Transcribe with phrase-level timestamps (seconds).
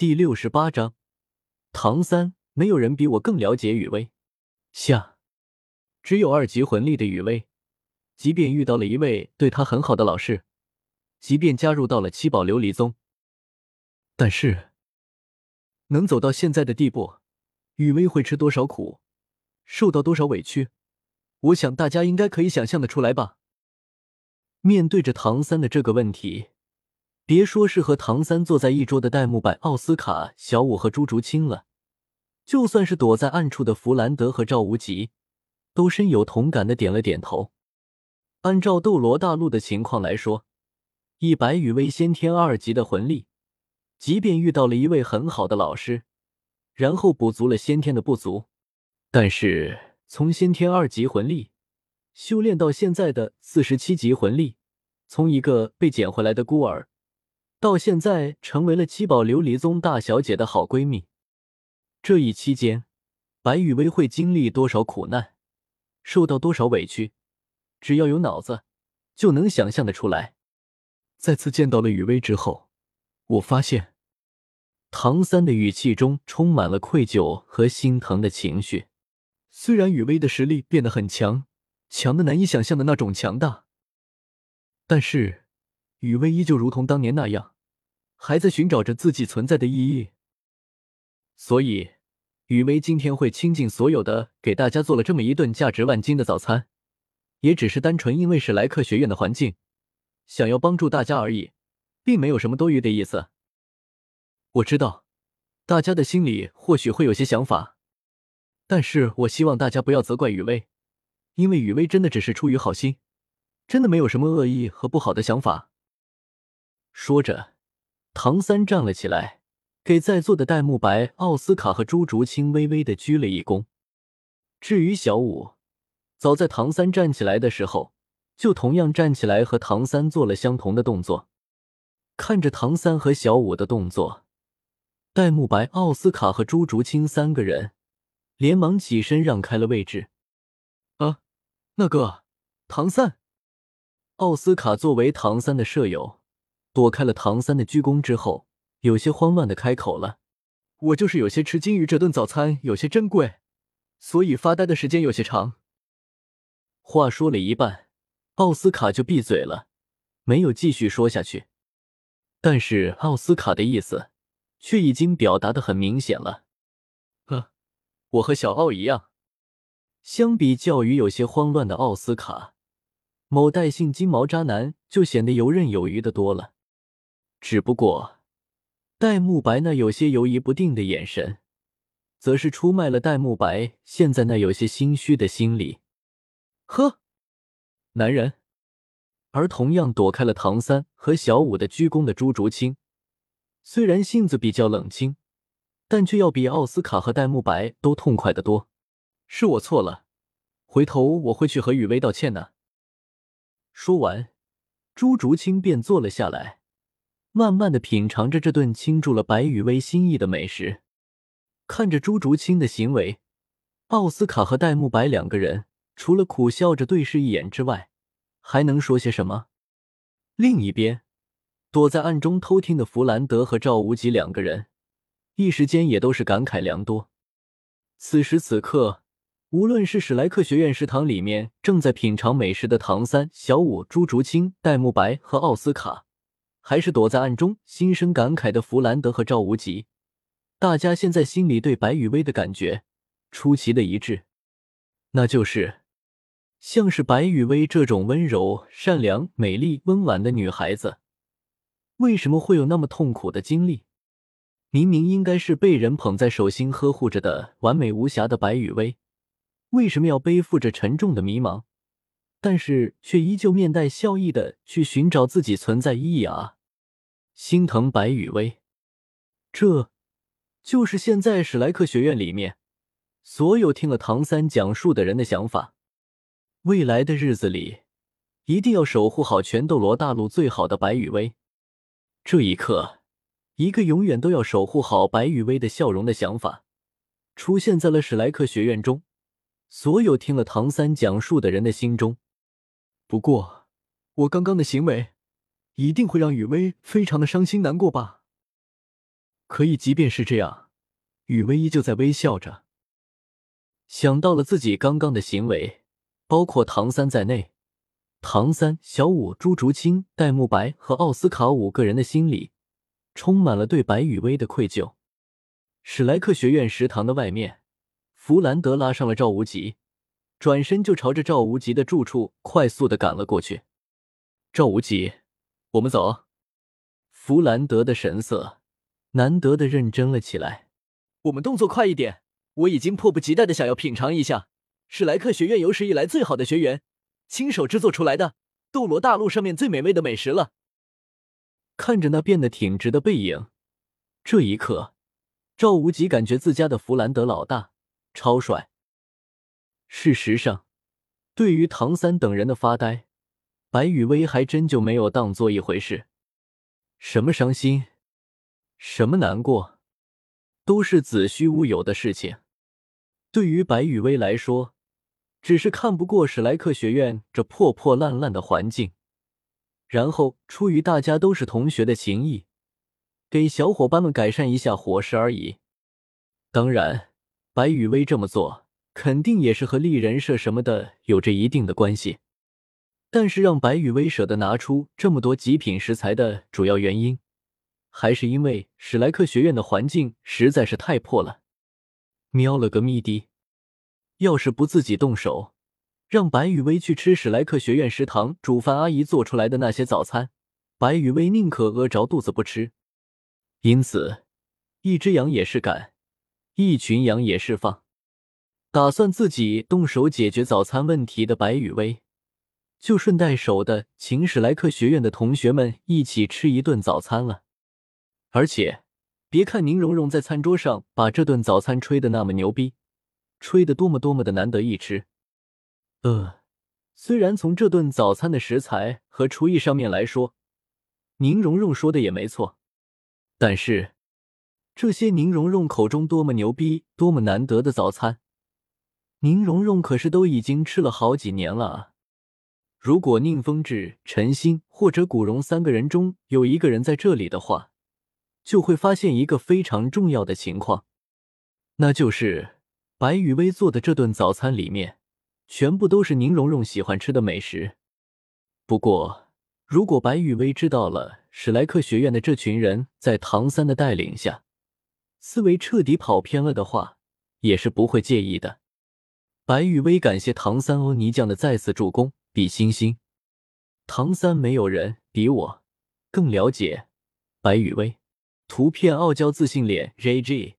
[0.00, 0.94] 第六十八章，
[1.72, 4.10] 唐三，没有人比我更了解雨薇。
[4.72, 5.18] 下，
[6.02, 7.46] 只有二级魂力的雨薇，
[8.16, 10.42] 即便遇到了一位对他很好的老师，
[11.20, 12.94] 即便加入到了七宝琉璃宗，
[14.16, 14.70] 但是
[15.88, 17.16] 能走到现在的地步，
[17.74, 19.02] 雨薇会吃多少苦，
[19.66, 20.70] 受到多少委屈，
[21.40, 23.36] 我想大家应该可以想象的出来吧。
[24.62, 26.48] 面对着唐三的这个问题。
[27.30, 31.64] 别说是和唐三坐在一桌的戴沐白、奥斯卡、小五和朱竹清了，
[32.44, 35.10] 就算是躲在暗处的弗兰德和赵无极，
[35.72, 37.52] 都深有同感的点了点头。
[38.40, 40.44] 按照斗罗大陆的情况来说，
[41.18, 43.26] 以白羽薇先天二级的魂力，
[43.96, 46.02] 即便遇到了一位很好的老师，
[46.74, 48.46] 然后补足了先天的不足，
[49.12, 51.52] 但是从先天二级魂力
[52.12, 54.56] 修炼到现在的四十七级魂力，
[55.06, 56.88] 从一个被捡回来的孤儿。
[57.60, 61.06] 到现在成为了七宝琉璃宗大小姐的好闺蜜，
[62.00, 62.86] 这一期间，
[63.42, 65.34] 白雨薇会经历多少苦难，
[66.02, 67.12] 受到多少委屈，
[67.78, 68.62] 只要有脑子，
[69.14, 70.34] 就能想象的出来。
[71.18, 72.70] 再次见到了雨薇之后，
[73.26, 73.92] 我发现
[74.90, 78.86] 唐三的语气中充满了愧疚和心疼的情绪。
[79.50, 81.44] 虽然雨薇的实力变得很强，
[81.90, 83.66] 强的难以想象的那种强大，
[84.86, 85.44] 但是。
[86.00, 87.54] 雨薇依旧如同当年那样，
[88.16, 90.10] 还在寻找着自己存在的意义。
[91.36, 91.90] 所以，
[92.46, 96.68] 雨薇今天会倾尽所有的给大家做了这么一顿价值万金的早餐，
[97.40, 99.56] 也只是单纯因为史莱克学院的环境，
[100.26, 101.52] 想要帮助大家而已，
[102.02, 103.28] 并没有什么多余的意思。
[104.52, 105.04] 我知道，
[105.66, 107.76] 大家的心里或许会有些想法，
[108.66, 110.66] 但是我希望大家不要责怪雨薇，
[111.34, 112.96] 因为雨薇真的只是出于好心，
[113.66, 115.69] 真的没有什么恶意和不好的想法。
[116.92, 117.54] 说着，
[118.12, 119.40] 唐三站了起来，
[119.82, 123.64] 给在座的戴沐白、奥斯卡和朱竹清微微的鞠了一躬。
[124.60, 125.52] 至于小五，
[126.18, 127.94] 早在唐三站起来的时候，
[128.36, 131.28] 就同样站起来和唐三做了相同的动作。
[132.16, 134.26] 看着唐三和小五的动作，
[135.14, 137.70] 戴沐白、奥斯卡和朱竹清三个人
[138.36, 140.08] 连忙起身让开了位置。
[140.98, 141.20] 啊，
[141.76, 142.24] 那个
[142.68, 143.16] 唐三，
[144.16, 146.19] 奥斯卡作为唐三的舍友。
[146.72, 148.46] 躲开了唐三的鞠躬之后，
[148.80, 150.18] 有些慌乱的开口了
[150.78, 153.36] ：“我就是有些吃惊于这顿早餐有些珍贵，
[153.98, 155.54] 所以发呆的时间有些长。”
[156.80, 157.88] 话说了一半，
[158.36, 159.66] 奥斯卡就闭嘴了，
[160.24, 161.46] 没有继续说下去。
[162.40, 164.08] 但是奥斯卡的意思
[164.58, 166.44] 却已经表达的很明显了
[167.26, 167.50] ：“呵，
[168.10, 169.08] 我和小奥一样。”
[170.02, 172.54] 相比较于有些慌乱的奥斯卡，
[173.28, 176.54] 某代姓金毛渣男就显得游刃有余的多了。
[177.40, 178.18] 只不过，
[178.98, 181.38] 戴沐白那有些犹疑不定的眼神，
[182.18, 185.78] 则是出卖了戴沐白现在那有些心虚的心理。
[186.66, 187.00] 呵，
[187.92, 188.34] 男人。
[189.32, 192.76] 而同样躲开了唐三和小五的鞠躬的朱竹清，
[193.62, 195.16] 虽然性子比较冷清，
[195.88, 198.68] 但却要比奥斯卡和戴沐白都痛快的多。
[199.26, 200.04] 是我错了，
[200.66, 202.52] 回头我会去和雨薇道歉的。
[203.72, 204.30] 说完，
[204.94, 206.59] 朱竹清便坐了下来。
[207.32, 210.82] 慢慢的品尝着这顿倾注了白雨薇心意的美食，
[211.68, 213.20] 看着朱竹清的行为，
[213.88, 217.88] 奥斯卡和戴沐白两个人除了苦笑着对视一眼之外，
[218.40, 219.46] 还能说些什么？
[220.34, 221.02] 另一边，
[221.70, 224.66] 躲在暗中偷听的弗兰德和赵无极两个人，
[225.36, 227.10] 一时间也都是感慨良多。
[227.96, 229.04] 此时此刻，
[229.50, 236.06] 无论是史莱克学院食堂里面正在品尝美食的唐三、小五、朱竹清、戴沐白和奥斯卡。
[236.60, 239.86] 还是躲在暗中心生感慨的弗兰德和赵无极，
[240.58, 242.84] 大家现在心里对白雨薇的感觉
[243.30, 244.24] 出奇的一致，
[245.12, 245.80] 那就是
[246.60, 250.98] 像是白雨薇这种温柔、善良、美丽、温婉的女孩子，
[251.96, 253.84] 为什么会有那么痛苦的经历？
[254.70, 258.96] 明明应该是被人捧在手心呵护着的完美无瑕的白雨薇，
[259.70, 261.64] 为什么要背负着沉重的迷茫？
[262.40, 266.56] 但是却依旧面带笑意的去寻找自己存在意义啊！
[267.34, 268.58] 心疼白雨薇，
[269.52, 269.90] 这
[270.62, 272.56] 就是现在史莱克学院里面
[273.22, 275.74] 所有听了唐三讲述的人的想法。
[276.62, 277.80] 未来的日子里，
[278.46, 281.34] 一定要守护好全斗罗大陆最好的白雨薇。
[282.24, 283.00] 这一刻，
[283.56, 286.64] 一个永远都要守护好白雨薇的笑容的想法，
[287.36, 289.02] 出现在了史莱克学院中
[289.68, 292.16] 所有听了唐三讲述的人的心中。
[293.10, 293.66] 不过，
[294.14, 295.08] 我刚刚的行为
[295.74, 298.22] 一定会让雨薇非常的伤心难过吧？
[299.48, 300.68] 可以，即便是这样，
[301.26, 302.62] 雨薇依旧在微笑着。
[303.88, 305.82] 想到了自己刚刚的行为，
[306.28, 307.50] 包括唐三在内，
[308.20, 312.52] 唐三、小舞、朱竹清、戴沐白和奥斯卡五个人的心里
[313.16, 314.94] 充满了对白雨薇的愧疚。
[315.82, 317.60] 史莱克学院食堂的外面，
[318.14, 319.74] 弗兰德拉上了赵无极，
[320.40, 323.60] 转身就朝着赵无极的住处快速的赶了过去。
[324.52, 325.12] 赵无极，
[325.72, 326.24] 我们走。
[327.10, 328.58] 弗兰德的神色
[329.12, 330.66] 难得的认真了起来。
[331.24, 332.22] 我们动作快一点。
[332.54, 334.48] 我已经迫不及待的想要品尝一下
[334.88, 336.82] 史莱克学院有史以来最好的学员
[337.28, 338.34] 亲手制作出来的
[338.72, 340.52] 斗罗大陆上面最美味的美食了。
[341.76, 343.48] 看着那变得挺直的背影，
[344.24, 344.94] 这一刻，
[345.56, 347.70] 赵无极感觉自家的弗兰德老大
[348.14, 348.69] 超帅。
[349.92, 350.64] 事实上，
[351.34, 353.06] 对于唐三等人的发呆，
[353.70, 356.06] 白雨薇还真就没有当做一回事。
[357.00, 357.86] 什么伤心，
[358.78, 359.80] 什么难过。
[360.64, 362.36] 都是子虚乌有的事情。
[363.32, 364.74] 对于白雨薇来说，
[365.42, 368.92] 只是看不过史莱克学院这破破烂烂的环境，
[369.88, 372.46] 然后出于大家都是同学的情谊，
[373.28, 375.58] 给小伙伴们改善一下伙食而已。
[376.52, 377.08] 当然，
[377.52, 382.18] 白雨薇这么做，肯定也是和立人设什么的有着一定的关系。
[383.10, 387.18] 但是，让白雨薇舍得拿出这么多极品食材的主要原因。
[387.92, 391.40] 还是因为史莱克学院的环境实在是太破了。
[392.30, 393.26] 喵了个咪的！
[394.18, 395.54] 要是不自己动手，
[396.08, 400.30] 让白雨薇去吃史莱克学院食堂煮饭阿姨做出来的那些早餐，
[400.78, 402.70] 白雨薇宁可饿着肚子不吃。
[403.62, 404.22] 因此，
[404.82, 405.92] 一只羊也是赶，
[406.54, 407.82] 一群羊也是放。
[408.72, 412.02] 打算自己动手解决早餐问题的白雨薇，
[412.78, 417.42] 就顺带手的请史莱克学院的同学们一起吃一顿早餐了。
[418.30, 418.84] 而且，
[419.28, 422.74] 别看宁荣荣在餐桌上把这顿早餐吹得那么牛逼，
[423.40, 425.06] 吹得多么多么的难得一吃。
[426.02, 426.36] 呃，
[426.94, 430.36] 虽然从这顿早餐的食材和厨艺上面来说，
[431.16, 432.56] 宁荣荣说的也没错，
[433.36, 433.96] 但是
[434.76, 438.20] 这些宁荣荣口中多么牛逼、多么难得的早餐，
[439.22, 441.92] 宁荣荣可是都已经吃了好几年了啊！
[442.78, 447.70] 如果宁风致、陈星或者古荣三个人中有一个人在这里的话，
[448.42, 450.86] 就会发现一个非常重要的情况，
[451.76, 452.56] 那就是
[452.96, 454.96] 白雨薇做的这顿早餐里面
[455.46, 457.76] 全部都是宁荣荣喜欢吃的美食。
[458.64, 459.28] 不过，
[459.66, 464.44] 如果白雨薇知道了史莱克学院的这群人在唐三的带领下
[465.18, 466.96] 思维彻底跑偏了的话，
[467.40, 468.59] 也是不会介意的。
[469.50, 472.98] 白雨薇感谢唐三欧尼酱的再次助攻，比心心。
[473.84, 475.62] 唐三没有人比我
[476.12, 476.86] 更了解
[477.42, 477.96] 白雨薇。
[478.46, 480.54] 图片：傲娇自信脸 JG。